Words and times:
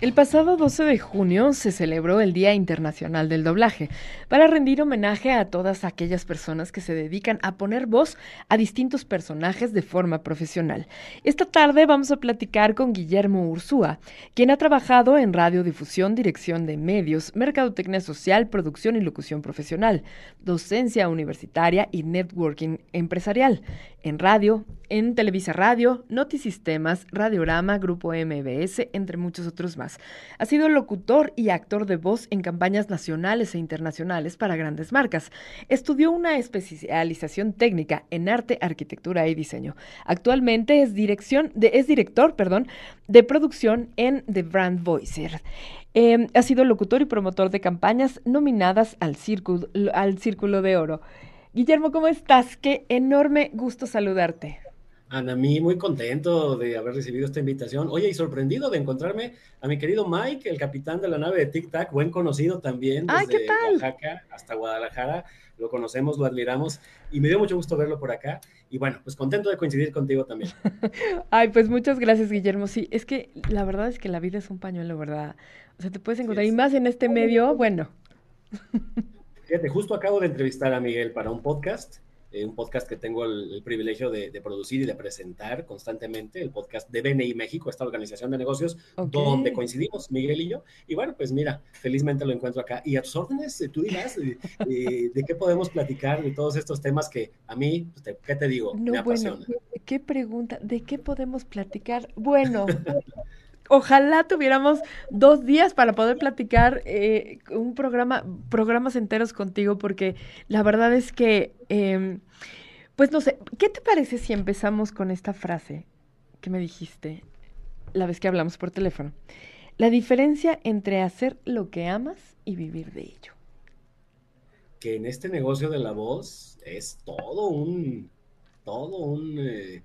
El 0.00 0.12
pasado 0.12 0.56
12 0.56 0.84
de 0.84 0.98
junio 1.00 1.52
se 1.52 1.72
celebró 1.72 2.20
el 2.20 2.32
Día 2.32 2.54
Internacional 2.54 3.28
del 3.28 3.42
Doblaje 3.42 3.88
para 4.28 4.46
rendir 4.46 4.80
homenaje 4.80 5.32
a 5.32 5.46
todas 5.46 5.82
aquellas 5.82 6.24
personas 6.24 6.70
que 6.70 6.80
se 6.80 6.94
dedican 6.94 7.40
a 7.42 7.56
poner 7.56 7.86
voz 7.86 8.16
a 8.48 8.56
distintos 8.56 9.04
personajes 9.04 9.72
de 9.72 9.82
forma 9.82 10.22
profesional. 10.22 10.86
Esta 11.24 11.46
tarde 11.46 11.84
vamos 11.84 12.12
a 12.12 12.18
platicar 12.18 12.76
con 12.76 12.92
Guillermo 12.92 13.50
Ursúa, 13.50 13.98
quien 14.34 14.52
ha 14.52 14.56
trabajado 14.56 15.18
en 15.18 15.32
radiodifusión, 15.32 16.14
dirección 16.14 16.64
de 16.64 16.76
medios, 16.76 17.34
mercadotecnia 17.34 18.00
social, 18.00 18.46
producción 18.46 18.94
y 18.94 19.00
locución 19.00 19.42
profesional, 19.42 20.04
docencia 20.44 21.08
universitaria 21.08 21.88
y 21.90 22.04
networking 22.04 22.76
empresarial, 22.92 23.62
en 24.04 24.20
radio, 24.20 24.64
en 24.90 25.16
Televisa 25.16 25.52
Radio, 25.52 26.04
Notisistemas, 26.08 27.04
Radiorama, 27.10 27.78
Grupo 27.78 28.12
MBS, 28.12 28.88
entre 28.92 29.16
muchos 29.16 29.48
otros 29.48 29.76
más. 29.76 29.87
Ha 30.38 30.46
sido 30.46 30.68
locutor 30.68 31.32
y 31.36 31.48
actor 31.48 31.86
de 31.86 31.96
voz 31.96 32.26
en 32.30 32.42
campañas 32.42 32.90
nacionales 32.90 33.54
e 33.54 33.58
internacionales 33.58 34.36
para 34.36 34.56
grandes 34.56 34.92
marcas. 34.92 35.30
Estudió 35.68 36.10
una 36.10 36.36
especialización 36.36 37.52
técnica 37.52 38.04
en 38.10 38.28
arte, 38.28 38.58
arquitectura 38.60 39.26
y 39.28 39.34
diseño. 39.34 39.76
Actualmente 40.04 40.82
es, 40.82 40.94
director 40.94 42.34
de 43.08 43.22
producción 43.22 43.88
en 43.96 44.24
The 44.30 44.42
Brand 44.42 44.82
Voicer. 44.84 45.42
Eh, 45.94 46.26
ha 46.34 46.42
sido 46.42 46.64
locutor 46.64 47.02
y 47.02 47.06
promotor 47.06 47.50
de 47.50 47.60
campañas 47.60 48.20
nominadas 48.24 48.96
al 49.00 49.16
Círculo, 49.16 49.68
al 49.94 50.18
Círculo 50.18 50.62
de 50.62 50.76
Oro. 50.76 51.00
Guillermo, 51.54 51.90
¿cómo 51.90 52.08
estás? 52.08 52.56
Qué 52.56 52.84
enorme 52.88 53.50
gusto 53.54 53.86
saludarte. 53.86 54.67
Ana, 55.10 55.34
mí 55.34 55.60
muy 55.60 55.78
contento 55.78 56.56
de 56.56 56.76
haber 56.76 56.94
recibido 56.94 57.24
esta 57.24 57.40
invitación. 57.40 57.88
Oye, 57.90 58.08
y 58.10 58.14
sorprendido 58.14 58.68
de 58.68 58.78
encontrarme 58.78 59.34
a 59.60 59.66
mi 59.66 59.78
querido 59.78 60.06
Mike, 60.06 60.48
el 60.50 60.58
capitán 60.58 61.00
de 61.00 61.08
la 61.08 61.16
nave 61.16 61.38
de 61.38 61.46
Tic 61.46 61.70
Tac, 61.70 61.90
buen 61.92 62.10
conocido 62.10 62.58
también 62.58 63.06
desde 63.06 63.46
Oaxaca 63.48 64.24
hasta 64.30 64.54
Guadalajara. 64.54 65.24
Lo 65.56 65.70
conocemos, 65.70 66.18
lo 66.18 66.26
admiramos 66.26 66.80
y 67.10 67.20
me 67.20 67.28
dio 67.28 67.38
mucho 67.38 67.56
gusto 67.56 67.76
verlo 67.76 67.98
por 67.98 68.10
acá. 68.10 68.40
Y 68.70 68.76
bueno, 68.76 69.00
pues 69.02 69.16
contento 69.16 69.48
de 69.48 69.56
coincidir 69.56 69.92
contigo 69.92 70.26
también. 70.26 70.52
Ay, 71.30 71.48
pues 71.48 71.70
muchas 71.70 71.98
gracias, 71.98 72.30
Guillermo. 72.30 72.66
Sí, 72.66 72.86
es 72.90 73.06
que 73.06 73.30
la 73.50 73.64
verdad 73.64 73.88
es 73.88 73.98
que 73.98 74.10
la 74.10 74.20
vida 74.20 74.38
es 74.38 74.50
un 74.50 74.58
pañuelo, 74.58 74.98
¿verdad? 74.98 75.36
O 75.78 75.82
sea, 75.82 75.90
te 75.90 76.00
puedes 76.00 76.20
encontrar, 76.20 76.44
y 76.44 76.52
más 76.52 76.74
en 76.74 76.86
este 76.86 77.08
medio, 77.08 77.54
bueno. 77.54 77.88
Fíjate, 79.44 79.68
justo 79.70 79.94
acabo 79.94 80.20
de 80.20 80.26
entrevistar 80.26 80.74
a 80.74 80.80
Miguel 80.80 81.12
para 81.12 81.30
un 81.30 81.40
podcast 81.40 81.98
eh, 82.30 82.44
un 82.44 82.54
podcast 82.54 82.86
que 82.86 82.96
tengo 82.96 83.24
el, 83.24 83.62
privilegio 83.64 84.10
de, 84.10 84.30
producir 84.42 84.82
y 84.82 84.86
de 84.86 84.94
presentar 84.94 85.64
constantemente, 85.64 86.40
el 86.42 86.50
podcast 86.50 86.90
de 86.90 87.00
BNI 87.00 87.34
México, 87.34 87.70
esta 87.70 87.84
organización 87.84 88.30
de 88.30 88.38
negocios, 88.38 88.76
donde 88.96 89.52
coincidimos 89.52 90.10
Miguel 90.10 90.40
y 90.42 90.48
yo. 90.48 90.62
Y 90.86 90.94
bueno, 90.94 91.14
pues 91.16 91.32
mira, 91.32 91.62
felizmente 91.72 92.24
lo 92.24 92.32
encuentro 92.32 92.60
acá. 92.60 92.82
Y 92.84 92.96
a 92.96 93.02
tus 93.02 93.16
órdenes, 93.16 93.60
eh, 93.60 93.68
tú 93.68 93.82
dirás, 93.82 94.18
eh, 94.18 94.38
de 95.14 95.24
qué 95.26 95.34
podemos 95.34 95.70
platicar 95.70 96.22
de 96.22 96.30
todos 96.32 96.56
estos 96.56 96.80
temas 96.80 97.08
que 97.08 97.30
a 97.46 97.56
mí, 97.56 97.86
pues, 97.94 98.16
¿qué 98.24 98.36
te 98.36 98.48
digo? 98.48 98.74
me 98.74 98.98
apasionan. 98.98 99.44
Bueno, 99.46 99.62
qué 99.84 99.98
pregunta, 99.98 100.58
¿de 100.62 100.82
qué 100.82 100.98
podemos 100.98 101.44
platicar? 101.44 102.08
Bueno, 102.14 102.66
ojalá 103.68 104.24
tuviéramos 104.24 104.80
dos 105.10 105.44
días 105.44 105.74
para 105.74 105.94
poder 105.94 106.18
platicar 106.18 106.82
eh, 106.84 107.38
un 107.50 107.74
programa, 107.74 108.24
programas 108.48 108.96
enteros 108.96 109.32
contigo, 109.32 109.78
porque 109.78 110.16
la 110.48 110.62
verdad 110.62 110.92
es 110.92 111.12
que, 111.12 111.54
em, 111.68 112.20
pues 112.96 113.12
no 113.12 113.20
sé, 113.20 113.38
¿qué 113.58 113.68
te 113.68 113.80
parece 113.80 114.18
si 114.18 114.32
empezamos 114.32 114.92
con 114.92 115.10
esta 115.10 115.32
frase 115.32 115.86
que 116.40 116.50
me 116.50 116.58
dijiste 116.58 117.22
la 117.92 118.06
vez 118.06 118.20
que 118.20 118.28
hablamos 118.28 118.58
por 118.58 118.70
teléfono? 118.70 119.12
La 119.76 119.90
diferencia 119.90 120.58
entre 120.64 121.02
hacer 121.02 121.38
lo 121.44 121.70
que 121.70 121.86
amas 121.86 122.36
y 122.44 122.56
vivir 122.56 122.92
de 122.92 123.02
ello. 123.02 123.32
Que 124.80 124.96
en 124.96 125.06
este 125.06 125.28
negocio 125.28 125.70
de 125.70 125.78
la 125.78 125.92
voz 125.92 126.58
es 126.64 126.98
todo 127.04 127.48
un, 127.48 128.10
todo 128.64 128.96
un... 128.98 129.38
Eh, 129.38 129.82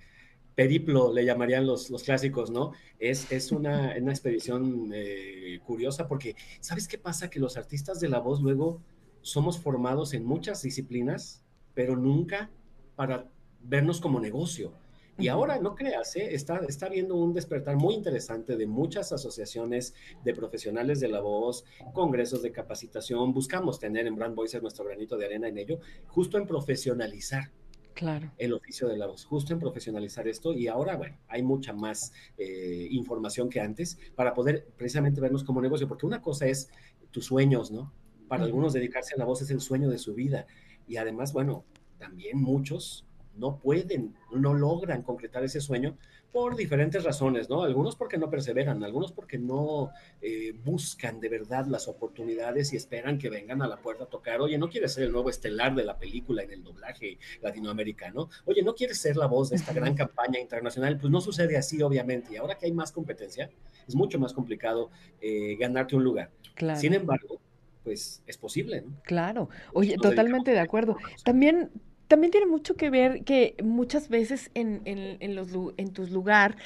periplo, 0.56 1.14
le 1.14 1.26
llamarían 1.26 1.66
los, 1.66 1.90
los 1.90 2.04
clásicos, 2.04 2.52
¿no? 2.52 2.74
Es, 3.00 3.32
es 3.32 3.52
una, 3.52 3.96
una 4.00 4.12
expedición 4.12 4.92
eh, 4.94 5.60
curiosa 5.66 6.08
porque, 6.08 6.36
¿sabes 6.60 6.88
qué 6.88 6.98
pasa? 6.98 7.30
Que 7.30 7.40
los 7.40 7.58
artistas 7.58 8.00
de 8.00 8.10
la 8.10 8.20
voz 8.20 8.42
luego 8.42 8.82
somos 9.22 9.60
formados 9.60 10.14
en 10.14 10.26
muchas 10.26 10.62
disciplinas, 10.62 11.44
pero 11.74 11.96
nunca 11.96 12.52
para 12.96 13.30
vernos 13.62 14.00
como 14.00 14.20
negocio. 14.20 14.74
Y 15.18 15.28
ahora, 15.28 15.60
no 15.60 15.76
creas, 15.76 16.16
¿eh? 16.16 16.34
está, 16.34 16.62
está 16.68 16.88
habiendo 16.88 17.16
un 17.16 17.34
despertar 17.34 17.76
muy 17.76 17.94
interesante 17.94 18.58
de 18.58 18.66
muchas 18.66 19.12
asociaciones 19.12 19.94
de 20.24 20.34
profesionales 20.34 21.00
de 21.00 21.08
la 21.08 21.20
voz, 21.20 21.66
congresos 21.94 22.42
de 22.42 22.52
capacitación. 22.52 23.32
Buscamos 23.32 23.80
tener 23.80 24.08
en 24.08 24.16
Brand 24.16 24.36
Voices 24.36 24.62
nuestro 24.64 24.86
granito 24.86 25.16
de 25.16 25.26
arena 25.26 25.48
en 25.48 25.60
ello, 25.60 25.80
justo 26.08 26.40
en 26.40 26.48
profesionalizar 26.48 27.52
claro. 27.94 28.32
el 28.38 28.54
oficio 28.54 28.88
de 28.88 28.98
la 28.98 29.08
voz, 29.08 29.26
justo 29.26 29.54
en 29.54 29.60
profesionalizar 29.60 30.28
esto 30.28 30.54
y 30.54 30.68
ahora, 30.68 30.96
bueno, 30.96 31.18
hay 31.28 31.44
mucha 31.44 31.74
más 31.74 32.14
eh, 32.38 32.88
información 32.92 33.50
que 33.50 33.60
antes 33.60 33.98
para 34.16 34.34
poder 34.34 34.68
precisamente 34.78 35.22
vernos 35.22 35.44
como 35.44 35.62
negocio, 35.62 35.88
porque 35.88 36.06
una 36.06 36.22
cosa 36.22 36.48
es 36.48 36.70
tus 37.12 37.26
sueños, 37.26 37.72
¿no? 37.72 37.94
Para 38.28 38.44
algunos 38.44 38.74
dedicarse 38.74 39.16
a 39.16 39.18
la 39.18 39.26
voz 39.26 39.42
es 39.42 39.52
el 39.52 39.62
sueño 39.62 39.90
de 39.90 39.98
su 39.98 40.14
vida 40.14 40.48
y 40.88 40.98
además, 40.98 41.34
bueno, 41.34 41.66
también 41.98 42.42
muchos 42.42 43.06
no 43.36 43.58
pueden, 43.58 44.16
no 44.32 44.54
logran 44.54 45.02
concretar 45.02 45.44
ese 45.44 45.62
sueño 45.62 45.98
por 46.34 46.56
diferentes 46.56 47.04
razones, 47.04 47.48
¿no? 47.48 47.62
Algunos 47.62 47.96
porque 47.96 48.18
no 48.18 48.28
perseveran, 48.30 48.84
algunos 48.84 49.12
porque 49.12 49.38
no 49.38 49.92
eh, 50.20 50.52
buscan 50.66 51.20
de 51.20 51.30
verdad 51.30 51.68
las 51.68 51.88
oportunidades 51.88 52.74
y 52.74 52.76
esperan 52.76 53.20
que 53.20 53.30
vengan 53.30 53.62
a 53.62 53.68
la 53.68 53.78
puerta 53.78 54.06
a 54.06 54.08
tocar. 54.08 54.42
Oye, 54.42 54.58
no 54.58 54.68
quieres 54.68 54.94
ser 54.94 55.04
el 55.04 55.12
nuevo 55.12 55.30
estelar 55.30 55.76
de 55.76 55.84
la 55.84 56.00
película 56.00 56.42
en 56.42 56.52
el 56.52 56.64
doblaje 56.64 57.20
latinoamericano. 57.42 58.30
Oye, 58.46 58.64
no 58.64 58.74
quieres 58.74 58.98
ser 58.98 59.16
la 59.16 59.28
voz 59.28 59.52
de 59.52 59.58
esta 59.58 59.74
gran 59.74 59.94
campaña 59.94 60.40
internacional. 60.40 60.98
Pues 60.98 61.12
no 61.12 61.22
sucede 61.22 61.56
así, 61.56 61.84
obviamente. 61.84 62.34
Y 62.34 62.38
ahora 62.38 62.58
que 62.58 62.66
hay 62.66 62.72
más 62.72 62.92
competencia, 62.92 63.52
es 63.88 63.94
mucho 63.94 64.18
más 64.20 64.34
complicado 64.34 64.90
eh, 65.22 65.56
ganarte 65.60 65.96
un 65.96 66.04
lugar. 66.04 66.32
Sin 66.76 66.96
embargo, 66.96 67.40
pues 67.84 68.24
es 68.26 68.38
posible, 68.38 68.82
¿no? 68.82 68.94
Claro. 69.04 69.50
Oye, 69.74 69.98
totalmente 70.02 70.50
de 70.50 70.60
acuerdo. 70.60 70.98
También 71.24 71.70
también 72.14 72.30
tiene 72.30 72.46
mucho 72.46 72.76
que 72.76 72.92
ver 72.92 73.24
que 73.24 73.56
muchas 73.64 74.08
veces 74.08 74.52
en, 74.54 74.84
en, 74.86 75.36
los, 75.36 75.48
en 75.78 75.94
tus 75.94 76.12
lugar 76.12 76.58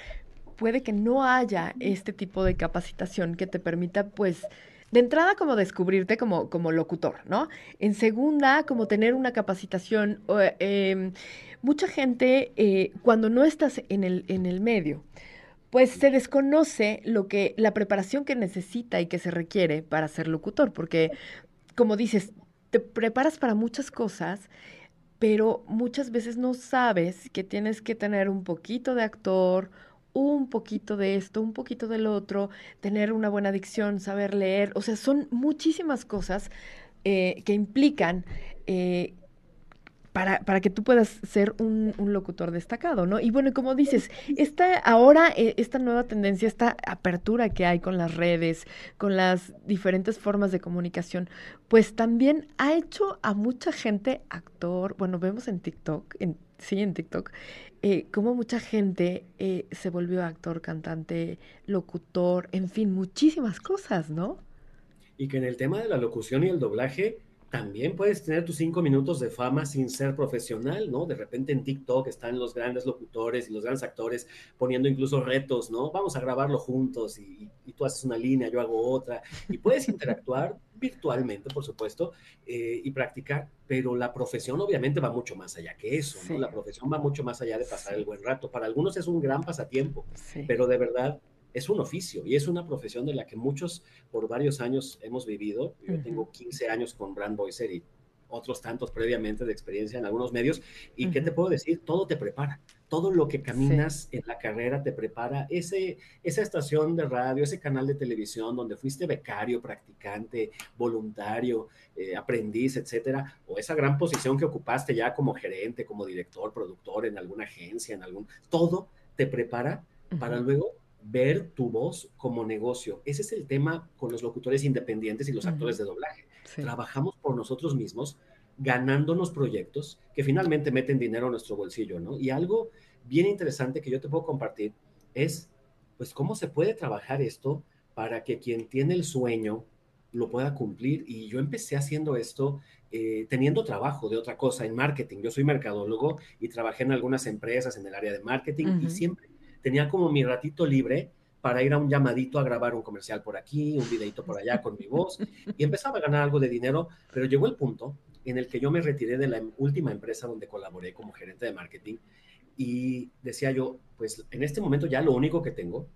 puede 0.57 0.83
que 0.83 0.91
no 0.91 1.23
haya 1.23 1.73
este 1.79 2.11
tipo 2.11 2.43
de 2.43 2.57
capacitación 2.57 3.35
que 3.35 3.47
te 3.47 3.57
permita, 3.57 4.09
pues, 4.09 4.45
de 4.91 4.99
entrada 4.99 5.35
como 5.35 5.55
descubrirte 5.55 6.17
como, 6.17 6.49
como 6.49 6.73
locutor, 6.73 7.19
¿no? 7.29 7.47
En 7.79 7.93
segunda, 7.93 8.63
como 8.63 8.89
tener 8.89 9.13
una 9.13 9.31
capacitación. 9.31 10.19
Em, 10.59 11.13
mucha 11.61 11.87
gente, 11.87 12.51
eh, 12.57 12.91
cuando 13.01 13.29
no 13.29 13.45
estás 13.45 13.81
en 13.87 14.03
el, 14.03 14.25
en 14.27 14.45
el 14.45 14.59
medio, 14.59 15.01
pues 15.69 15.91
se 15.91 16.11
desconoce 16.11 17.01
lo 17.05 17.29
que, 17.29 17.53
la 17.55 17.73
preparación 17.73 18.25
que 18.25 18.35
necesita 18.35 18.99
y 18.99 19.05
que 19.05 19.17
se 19.17 19.31
requiere 19.31 19.81
para 19.81 20.09
ser 20.09 20.27
locutor, 20.27 20.73
porque, 20.73 21.11
como 21.73 21.95
dices, 21.95 22.33
te 22.69 22.81
preparas 22.81 23.37
para 23.37 23.55
muchas 23.55 23.91
cosas 23.91 24.49
pero 25.19 25.63
muchas 25.67 26.11
veces 26.11 26.37
no 26.37 26.53
sabes 26.53 27.29
que 27.31 27.43
tienes 27.43 27.81
que 27.81 27.95
tener 27.95 28.29
un 28.29 28.43
poquito 28.43 28.95
de 28.95 29.03
actor, 29.03 29.71
un 30.13 30.49
poquito 30.49 30.97
de 30.97 31.15
esto, 31.15 31.41
un 31.41 31.53
poquito 31.53 31.87
del 31.87 32.07
otro, 32.07 32.49
tener 32.79 33.13
una 33.13 33.29
buena 33.29 33.51
dicción, 33.51 33.99
saber 33.99 34.33
leer, 34.33 34.71
o 34.75 34.81
sea, 34.81 34.95
son 34.95 35.27
muchísimas 35.31 36.05
cosas 36.05 36.51
eh, 37.03 37.43
que 37.45 37.53
implican 37.53 38.25
eh, 38.67 39.15
para, 40.45 40.61
que 40.61 40.69
tú 40.69 40.83
puedas 40.83 41.19
ser 41.27 41.53
un, 41.59 41.93
locutor 41.97 42.51
destacado, 42.51 43.05
¿no? 43.05 43.19
Y 43.19 43.29
bueno, 43.29 43.53
como 43.53 43.75
dices, 43.75 44.09
esta, 44.35 44.77
ahora 44.79 45.31
eh, 45.35 45.53
esta 45.57 45.77
nueva 45.77 46.05
tendencia, 46.05 46.47
esta 46.47 46.75
apertura 46.87 47.49
que 47.49 47.65
hay 47.65 47.79
con 47.79 47.97
las 47.97 48.15
redes, 48.15 48.65
con 48.97 49.15
las 49.15 49.53
diferentes 49.67 50.17
formas 50.17 50.51
de 50.51 50.59
comunicación, 50.59 51.29
pues 51.67 51.95
también 51.95 52.47
ha 52.57 52.73
hecho 52.73 53.19
a 53.21 53.35
mucha 53.35 53.71
gente 53.71 54.21
actor, 54.29 54.95
bueno, 54.97 55.19
vemos 55.19 55.47
en 55.47 55.59
TikTok, 55.59 56.15
en, 56.19 56.37
sí, 56.57 56.79
en 56.79 56.95
TikTok, 56.95 57.31
eh, 57.83 58.07
como 58.11 58.33
mucha 58.33 58.59
gente 58.59 59.25
eh, 59.37 59.67
se 59.71 59.91
volvió 59.91 60.23
actor, 60.23 60.61
cantante, 60.61 61.37
locutor, 61.67 62.49
en 62.53 62.69
fin, 62.69 62.91
muchísimas 62.91 63.59
cosas, 63.59 64.09
¿no? 64.09 64.39
Y 65.15 65.27
que 65.27 65.37
en 65.37 65.43
el 65.43 65.57
tema 65.57 65.79
de 65.79 65.87
la 65.87 65.97
locución 65.97 66.43
y 66.43 66.49
el 66.49 66.59
doblaje, 66.59 67.19
también 67.49 67.95
puedes 67.95 68.23
tener 68.23 68.43
tus 68.43 68.57
cinco 68.57 68.81
minutos 68.81 69.19
de 69.19 69.29
fama 69.29 69.65
sin 69.65 69.89
ser 69.89 70.15
profesional, 70.15 70.91
¿no? 70.91 71.05
De 71.05 71.15
repente 71.15 71.53
en 71.53 71.63
TikTok 71.63 72.07
están 72.07 72.37
los 72.37 72.53
grandes 72.53 72.85
locutores 72.85 73.49
y 73.49 73.53
los 73.53 73.63
grandes 73.63 73.83
actores 73.83 74.27
poniendo 74.57 74.89
incluso 74.89 75.21
retos, 75.21 75.71
¿no? 75.71 75.91
Vamos 75.91 76.15
a 76.17 76.19
grabarlo 76.19 76.59
juntos 76.59 77.17
y, 77.19 77.49
tú 77.77 77.85
haces 77.85 78.03
una 78.05 78.17
línea, 78.17 78.49
yo 78.49 78.59
hago 78.59 78.89
otra, 78.89 79.21
y 79.47 79.59
puedes 79.59 79.87
interactuar 79.87 80.57
virtualmente, 80.75 81.47
por 81.53 81.63
supuesto, 81.63 82.11
eh, 82.43 82.81
y 82.83 82.89
practicar, 82.89 83.47
pero 83.67 83.95
la 83.95 84.11
profesión 84.11 84.59
obviamente 84.59 84.99
va 84.99 85.11
mucho 85.11 85.35
más 85.35 85.55
allá 85.57 85.77
que 85.77 85.95
eso, 85.95 86.17
¿no? 86.27 86.39
La 86.39 86.49
profesión 86.49 86.91
va 86.91 86.97
mucho 86.97 87.23
más 87.23 87.39
allá 87.39 87.59
de 87.59 87.65
pasar 87.65 87.93
el 87.93 88.03
buen 88.03 88.23
rato. 88.23 88.49
Para 88.49 88.65
algunos 88.65 88.97
es 88.97 89.05
un 89.05 89.21
gran 89.21 89.43
pasatiempo, 89.43 90.05
pero 90.47 90.65
de 90.65 90.77
verdad 90.77 91.19
es 91.57 91.69
un 91.69 91.79
oficio 91.79 92.23
y 92.25 92.35
es 92.35 92.47
una 92.47 92.67
profesión 92.67 93.05
de 93.05 93.15
la 93.15 93.25
que 93.25 93.35
muchos 93.35 93.83
por 94.11 94.27
varios 94.27 94.61
años 94.61 94.99
hemos 95.01 95.25
vivido. 95.25 95.75
Yo 95.87 95.99
tengo 96.01 96.31
15 96.31 96.69
años 96.69 96.93
con 96.93 97.15
Brand 97.15 97.35
Voicer 97.35 97.71
y 97.71 97.83
otros 98.29 98.61
tantos 98.61 98.91
previamente 98.91 99.43
de 99.45 99.53
experiencia 99.53 99.97
en 99.97 100.05
algunos 100.05 100.31
medios. 100.31 100.61
¿Y 100.95 101.09
qué 101.09 101.21
te 101.21 101.31
puedo 101.31 101.49
decir? 101.49 101.81
Todo 101.83 102.05
te 102.05 102.15
prepara. 102.15 102.59
Todo 102.89 103.11
lo 103.11 103.27
que 103.27 103.41
caminas 103.41 104.07
en 104.11 104.21
la 104.27 104.37
carrera 104.37 104.83
te 104.83 104.91
prepara. 104.91 105.47
Ese, 105.49 105.97
esa 106.23 106.41
estación 106.41 106.95
de 106.95 107.05
radio, 107.05 107.43
ese 107.43 107.59
canal 107.59 107.87
de 107.87 107.95
televisión 107.95 108.55
donde 108.55 108.77
fuiste 108.77 109.07
becario, 109.07 109.61
practicante, 109.61 110.51
voluntario, 110.77 111.69
eh, 111.95 112.15
aprendiz, 112.15 112.77
etcétera, 112.77 113.39
o 113.47 113.57
esa 113.57 113.73
gran 113.75 113.97
posición 113.97 114.37
que 114.37 114.45
ocupaste 114.45 114.93
ya 114.93 115.13
como 115.13 115.33
gerente, 115.33 115.85
como 115.85 116.05
director, 116.05 116.53
productor 116.53 117.05
en 117.05 117.17
alguna 117.17 117.45
agencia, 117.45 117.95
en 117.95 118.03
algún. 118.03 118.27
Todo 118.49 118.89
te 119.15 119.25
prepara 119.25 119.83
para 120.19 120.39
luego 120.39 120.73
ver 121.09 121.51
tu 121.51 121.69
voz 121.69 122.09
como 122.17 122.45
negocio. 122.45 123.01
Ese 123.05 123.21
es 123.21 123.31
el 123.31 123.45
tema 123.47 123.89
con 123.97 124.11
los 124.11 124.23
locutores 124.23 124.63
independientes 124.63 125.29
y 125.29 125.33
los 125.33 125.45
actores 125.45 125.77
de 125.77 125.85
doblaje. 125.85 126.25
Trabajamos 126.55 127.15
por 127.21 127.35
nosotros 127.35 127.75
mismos, 127.75 128.17
ganándonos 128.57 129.31
proyectos 129.31 129.99
que 130.13 130.23
finalmente 130.23 130.71
meten 130.71 130.99
dinero 130.99 131.27
a 131.27 131.29
nuestro 131.29 131.55
bolsillo, 131.55 131.99
¿no? 131.99 132.17
Y 132.19 132.29
algo 132.29 132.71
bien 133.05 133.27
interesante 133.27 133.81
que 133.81 133.91
yo 133.91 134.01
te 134.01 134.09
puedo 134.09 134.25
compartir 134.25 134.73
es, 135.13 135.49
pues, 135.97 136.13
cómo 136.13 136.35
se 136.35 136.47
puede 136.47 136.73
trabajar 136.73 137.21
esto 137.21 137.63
para 137.93 138.23
que 138.23 138.39
quien 138.39 138.67
tiene 138.67 138.93
el 138.93 139.03
sueño 139.03 139.65
lo 140.11 140.29
pueda 140.29 140.55
cumplir. 140.55 141.03
Y 141.07 141.27
yo 141.27 141.39
empecé 141.39 141.75
haciendo 141.75 142.15
esto 142.15 142.59
eh, 142.91 143.27
teniendo 143.29 143.63
trabajo 143.63 144.09
de 144.09 144.17
otra 144.17 144.37
cosa 144.37 144.65
en 144.65 144.73
marketing. 144.73 145.21
Yo 145.21 145.31
soy 145.31 145.43
mercadólogo 145.43 146.19
y 146.39 146.47
trabajé 146.47 146.83
en 146.83 146.93
algunas 146.93 147.25
empresas 147.27 147.77
en 147.77 147.85
el 147.85 147.93
área 147.93 148.13
de 148.13 148.23
marketing 148.23 148.79
y 148.81 148.89
siempre 148.89 149.26
tenía 149.67 149.89
como 149.89 150.09
mi 150.09 150.23
ratito 150.23 150.65
libre 150.65 151.11
para 151.41 151.61
ir 151.61 151.73
a 151.73 151.77
un 151.77 151.89
llamadito 151.89 152.39
a 152.39 152.43
grabar 152.43 152.73
un 152.73 152.81
comercial 152.81 153.21
por 153.21 153.35
aquí, 153.35 153.77
un 153.77 153.89
videito 153.89 154.23
por 154.23 154.39
allá 154.39 154.61
con 154.61 154.77
mi 154.79 154.87
voz, 154.87 155.19
y 155.57 155.61
empezaba 155.61 155.97
a 155.97 156.01
ganar 156.01 156.23
algo 156.23 156.39
de 156.39 156.47
dinero, 156.47 156.87
pero 157.13 157.25
llegó 157.25 157.47
el 157.47 157.55
punto 157.55 157.97
en 158.23 158.37
el 158.37 158.47
que 158.47 158.61
yo 158.61 158.71
me 158.71 158.79
retiré 158.79 159.17
de 159.17 159.27
la 159.27 159.43
última 159.57 159.91
empresa 159.91 160.25
donde 160.25 160.47
colaboré 160.47 160.93
como 160.93 161.11
gerente 161.11 161.45
de 161.45 161.51
marketing 161.51 161.97
y 162.55 163.11
decía 163.21 163.51
yo, 163.51 163.77
pues 163.97 164.25
en 164.31 164.41
este 164.41 164.61
momento 164.61 164.87
ya 164.87 165.01
lo 165.01 165.13
único 165.13 165.41
que 165.41 165.51
tengo 165.51 165.89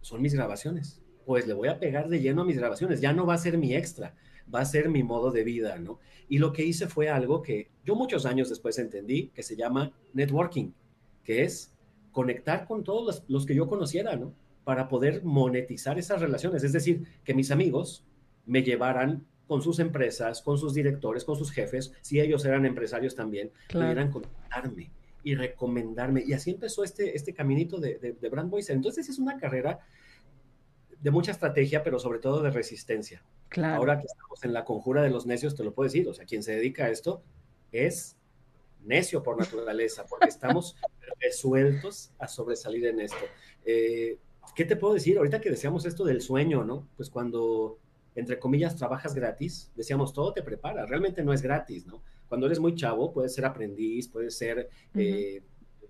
son 0.00 0.22
mis 0.22 0.34
grabaciones, 0.34 1.02
pues 1.26 1.44
le 1.48 1.54
voy 1.54 1.66
a 1.66 1.80
pegar 1.80 2.08
de 2.08 2.20
lleno 2.20 2.42
a 2.42 2.44
mis 2.44 2.56
grabaciones, 2.56 3.00
ya 3.00 3.12
no 3.12 3.26
va 3.26 3.34
a 3.34 3.38
ser 3.38 3.58
mi 3.58 3.74
extra, 3.74 4.14
va 4.54 4.60
a 4.60 4.64
ser 4.64 4.90
mi 4.90 5.02
modo 5.02 5.32
de 5.32 5.42
vida, 5.42 5.76
¿no? 5.80 5.98
Y 6.28 6.38
lo 6.38 6.52
que 6.52 6.64
hice 6.64 6.86
fue 6.86 7.08
algo 7.08 7.42
que 7.42 7.72
yo 7.84 7.96
muchos 7.96 8.26
años 8.26 8.48
después 8.48 8.78
entendí, 8.78 9.30
que 9.34 9.42
se 9.42 9.56
llama 9.56 9.92
networking, 10.12 10.70
que 11.24 11.42
es 11.42 11.74
conectar 12.18 12.66
con 12.66 12.82
todos 12.82 13.22
los, 13.28 13.46
que 13.46 13.54
yo 13.54 13.68
conociera, 13.68 14.16
¿no? 14.16 14.34
Para 14.64 14.88
poder 14.88 15.22
monetizar 15.22 16.00
esas 16.00 16.20
relaciones. 16.20 16.64
Es 16.64 16.72
decir, 16.72 17.06
que 17.22 17.32
mis 17.32 17.52
amigos 17.52 18.04
me 18.44 18.64
llevaran 18.64 19.24
con 19.46 19.62
sus 19.62 19.78
empresas, 19.78 20.42
con 20.42 20.58
sus 20.58 20.74
directores, 20.74 21.24
con 21.24 21.36
sus 21.36 21.52
jefes, 21.52 21.92
si 22.00 22.18
ellos 22.18 22.44
eran 22.44 22.66
empresarios 22.66 23.14
también, 23.14 23.52
pudieran 23.70 24.10
contactarme 24.10 24.90
y 25.22 25.36
recomendarme. 25.36 26.24
Y 26.26 26.32
así 26.32 26.50
empezó 26.50 26.82
este, 26.82 27.14
este 27.14 27.32
caminito 27.32 27.78
de, 27.78 28.16
de, 28.20 28.28
Brand 28.28 28.50
Voice. 28.50 28.72
Entonces 28.72 29.08
es 29.08 29.20
una 29.20 29.38
carrera 29.38 29.78
de 31.00 31.12
mucha 31.12 31.30
estrategia, 31.30 31.84
pero 31.84 32.00
sobre 32.00 32.18
todo 32.18 32.42
de 32.42 32.50
resistencia. 32.50 33.22
Claro. 33.48 33.76
Ahora 33.76 34.00
que 34.00 34.06
estamos 34.06 34.42
en 34.42 34.52
la 34.52 34.64
conjura 34.64 35.02
de 35.02 35.10
los 35.10 35.24
necios, 35.24 35.54
te 35.54 35.62
lo 35.62 35.72
puedo 35.72 35.84
decir, 35.84 36.08
o 36.08 36.14
sea, 36.14 36.24
quien 36.24 36.42
se 36.42 36.50
dedica 36.50 36.86
a 36.86 36.88
esto 36.88 37.22
es 37.70 38.17
necio 38.84 39.22
por 39.22 39.38
naturaleza, 39.38 40.06
porque 40.06 40.28
estamos 40.28 40.76
resueltos 41.20 42.12
a 42.18 42.28
sobresalir 42.28 42.86
en 42.86 43.00
esto. 43.00 43.24
Eh, 43.64 44.18
¿Qué 44.54 44.64
te 44.64 44.76
puedo 44.76 44.94
decir? 44.94 45.18
Ahorita 45.18 45.40
que 45.40 45.50
decíamos 45.50 45.84
esto 45.84 46.04
del 46.04 46.20
sueño, 46.20 46.64
¿no? 46.64 46.88
Pues 46.96 47.10
cuando, 47.10 47.78
entre 48.14 48.38
comillas, 48.38 48.76
trabajas 48.76 49.14
gratis, 49.14 49.70
decíamos, 49.76 50.12
todo 50.12 50.32
te 50.32 50.42
prepara, 50.42 50.86
realmente 50.86 51.22
no 51.22 51.32
es 51.32 51.42
gratis, 51.42 51.86
¿no? 51.86 52.02
Cuando 52.28 52.46
eres 52.46 52.60
muy 52.60 52.74
chavo, 52.74 53.12
puedes 53.12 53.34
ser 53.34 53.44
aprendiz, 53.44 54.08
puedes 54.08 54.36
ser 54.36 54.68
eh, 54.94 55.42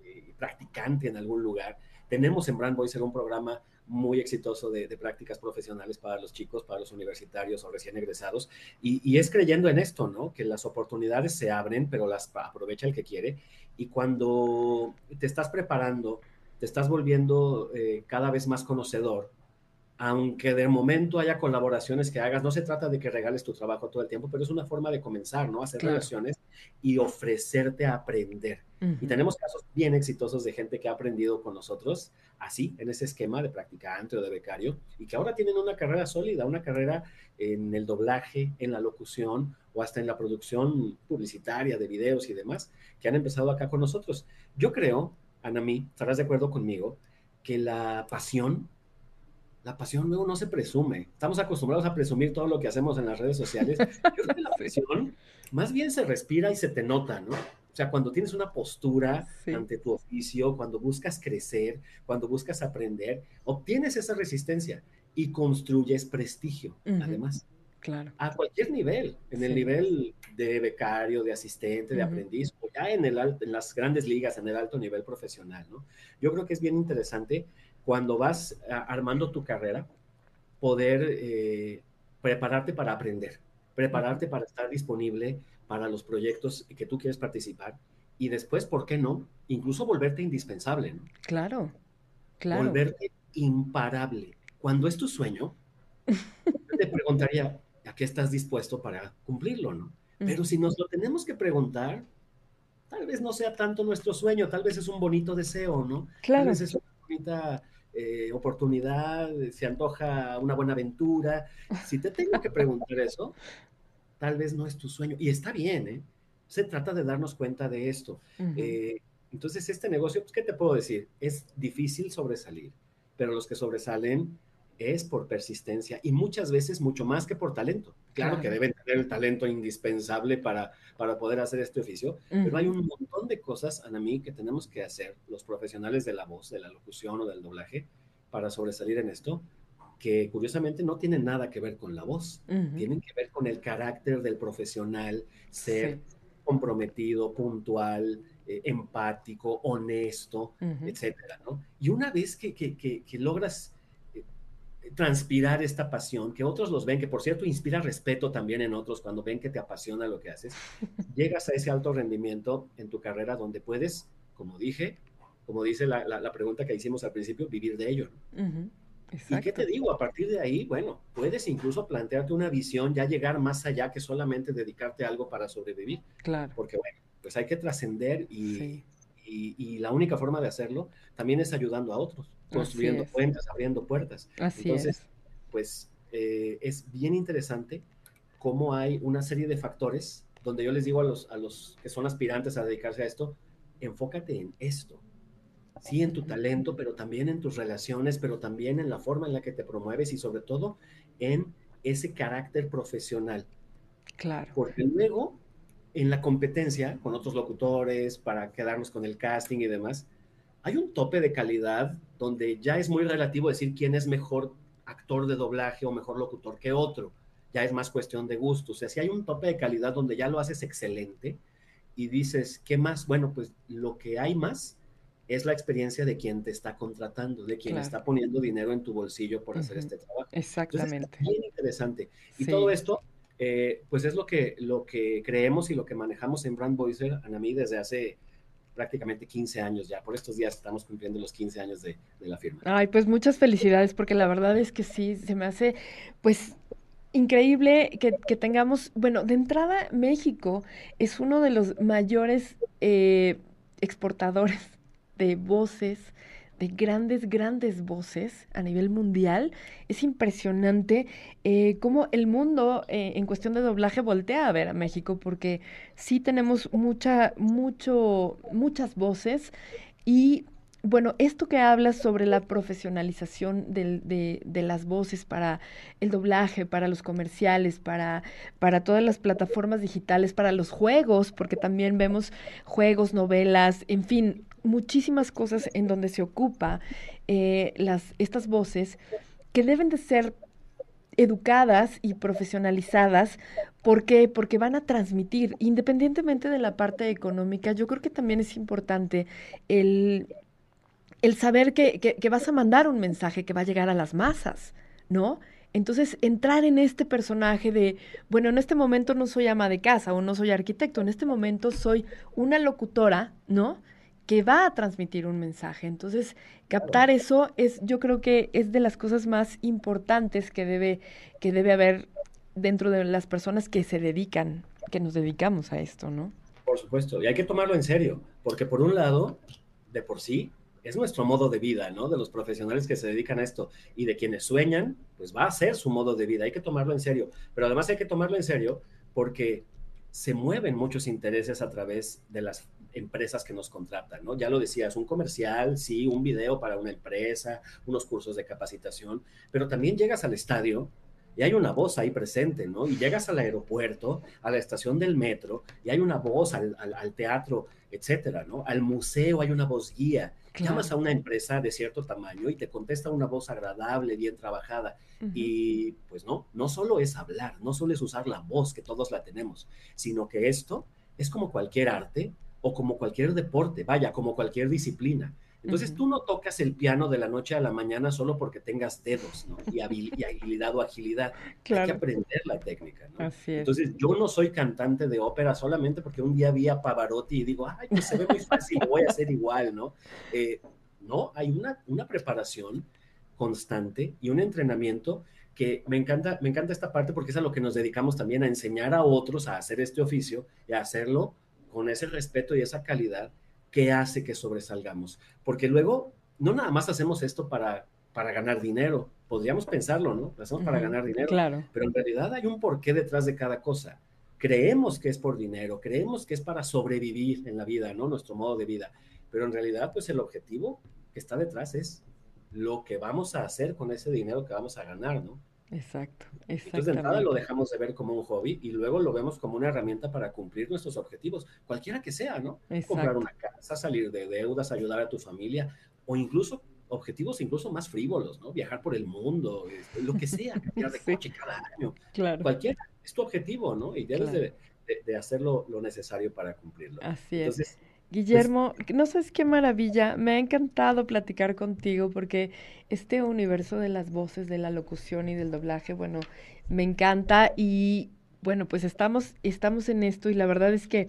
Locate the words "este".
119.69-119.89, 131.59-131.81, 229.77-229.97, 306.79-307.05, 308.57-308.73, 311.09-311.25, 399.81-400.01, 439.69-440.01, 452.89-453.21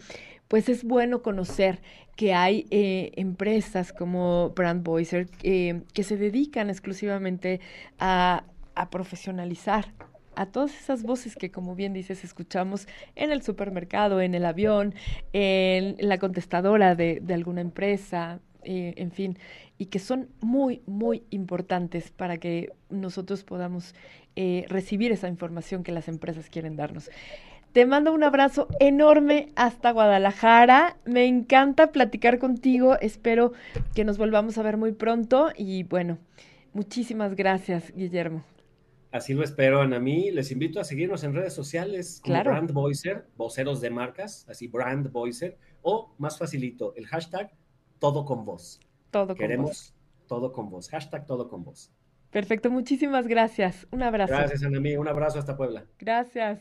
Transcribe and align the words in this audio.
pues 0.49 0.69
es 0.69 0.85
bueno 0.85 1.23
conocer 1.23 1.81
que 2.17 2.35
hay 2.35 2.67
eh, 2.71 3.13
empresas 3.17 3.93
como 3.93 4.51
Brand 4.51 4.85
Voicer 4.85 5.29
eh, 5.43 5.83
que 5.95 6.03
se 6.03 6.17
dedican 6.17 6.69
exclusivamente 6.69 7.61
a, 7.99 8.45
a 8.75 8.91
profesionalizar 8.91 9.93
a 10.41 10.47
todas 10.47 10.75
esas 10.75 11.03
voces 11.03 11.37
que, 11.37 11.51
como 11.51 11.75
bien 11.75 11.93
dices, 11.93 12.25
escuchamos 12.25 12.89
en 13.15 13.31
el 13.31 13.43
supermercado, 13.43 14.23
en 14.23 14.35
el 14.35 14.47
avión, 14.47 14.95
en 15.35 15.97
la 15.99 16.17
contestadora 16.17 16.95
de, 16.95 17.23
alguna 17.29 17.61
empresa, 17.61 18.41
eh, 18.63 18.95
en 18.97 19.13
fin, 19.13 19.39
y 19.77 19.87
que 19.87 19.99
son 19.99 20.31
muy, 20.41 20.81
muy 20.87 21.25
importantes 21.29 22.11
para 22.11 22.39
que 22.39 22.73
nosotros 22.89 23.45
podamos 23.45 23.95
eh, 24.35 24.65
recibir 24.69 25.13
esa 25.13 25.29
información 25.29 25.83
que 25.83 25.93
las 25.93 26.09
empresas 26.09 26.49
quieren 26.49 26.75
darnos. 26.75 27.11
Te 27.75 27.85
mando 27.85 28.11
un 28.11 28.25
abrazo 28.25 28.67
enorme 28.81 29.51
hasta 29.57 29.91
Guadalajara. 29.93 30.97
Me 31.05 31.27
encanta 31.27 31.93
platicar 31.93 32.39
contigo. 32.39 32.99
Espero 32.99 33.53
que 33.95 34.05
nos 34.05 34.17
volvamos 34.17 34.57
a 34.57 34.63
ver 34.63 34.79
muy 34.79 34.93
pronto. 34.93 35.51
Y 35.55 35.83
bueno, 35.83 36.17
muchísimas 36.73 37.37
gracias, 37.37 37.93
Guillermo. 37.95 38.43
Así 39.13 39.35
lo 39.35 39.43
espero, 39.43 39.83
Ana. 39.83 39.99
mí 39.99 40.31
les 40.31 40.53
invito 40.53 40.81
a 40.81 40.85
seguirnos 40.85 41.25
en 41.25 41.35
redes 41.35 41.53
sociales 41.53 42.21
como 42.23 42.43
Brand 42.43 42.73
Voicer, 42.73 43.27
voceros 43.37 43.81
de 43.81 43.91
marcas, 43.91 44.47
así 44.49 44.69
Brand 44.69 45.11
Voicer, 45.11 45.59
o 45.83 46.15
más 46.19 46.39
facilito, 46.39 46.95
el 46.95 47.07
hashtag 47.07 47.51
todo 47.99 48.25
con 48.25 48.45
voz. 48.45 48.81
Todo 49.11 49.29
con 49.29 49.37
Queremos 49.37 49.95
todo 50.31 50.53
con 50.53 50.71
voz. 50.71 50.89
Hashtag 50.91 51.27
todo 51.27 51.49
con 51.49 51.65
voz. 51.65 51.93
Perfecto, 52.31 52.71
muchísimas 52.71 53.27
gracias. 53.27 53.89
Un 53.91 54.05
abrazo. 54.05 54.33
Gracias, 54.33 54.63
Ana. 54.63 54.79
Un 54.79 55.09
abrazo 55.09 55.41
hasta 55.41 55.57
Puebla. 55.57 55.87
Gracias. 55.99 56.61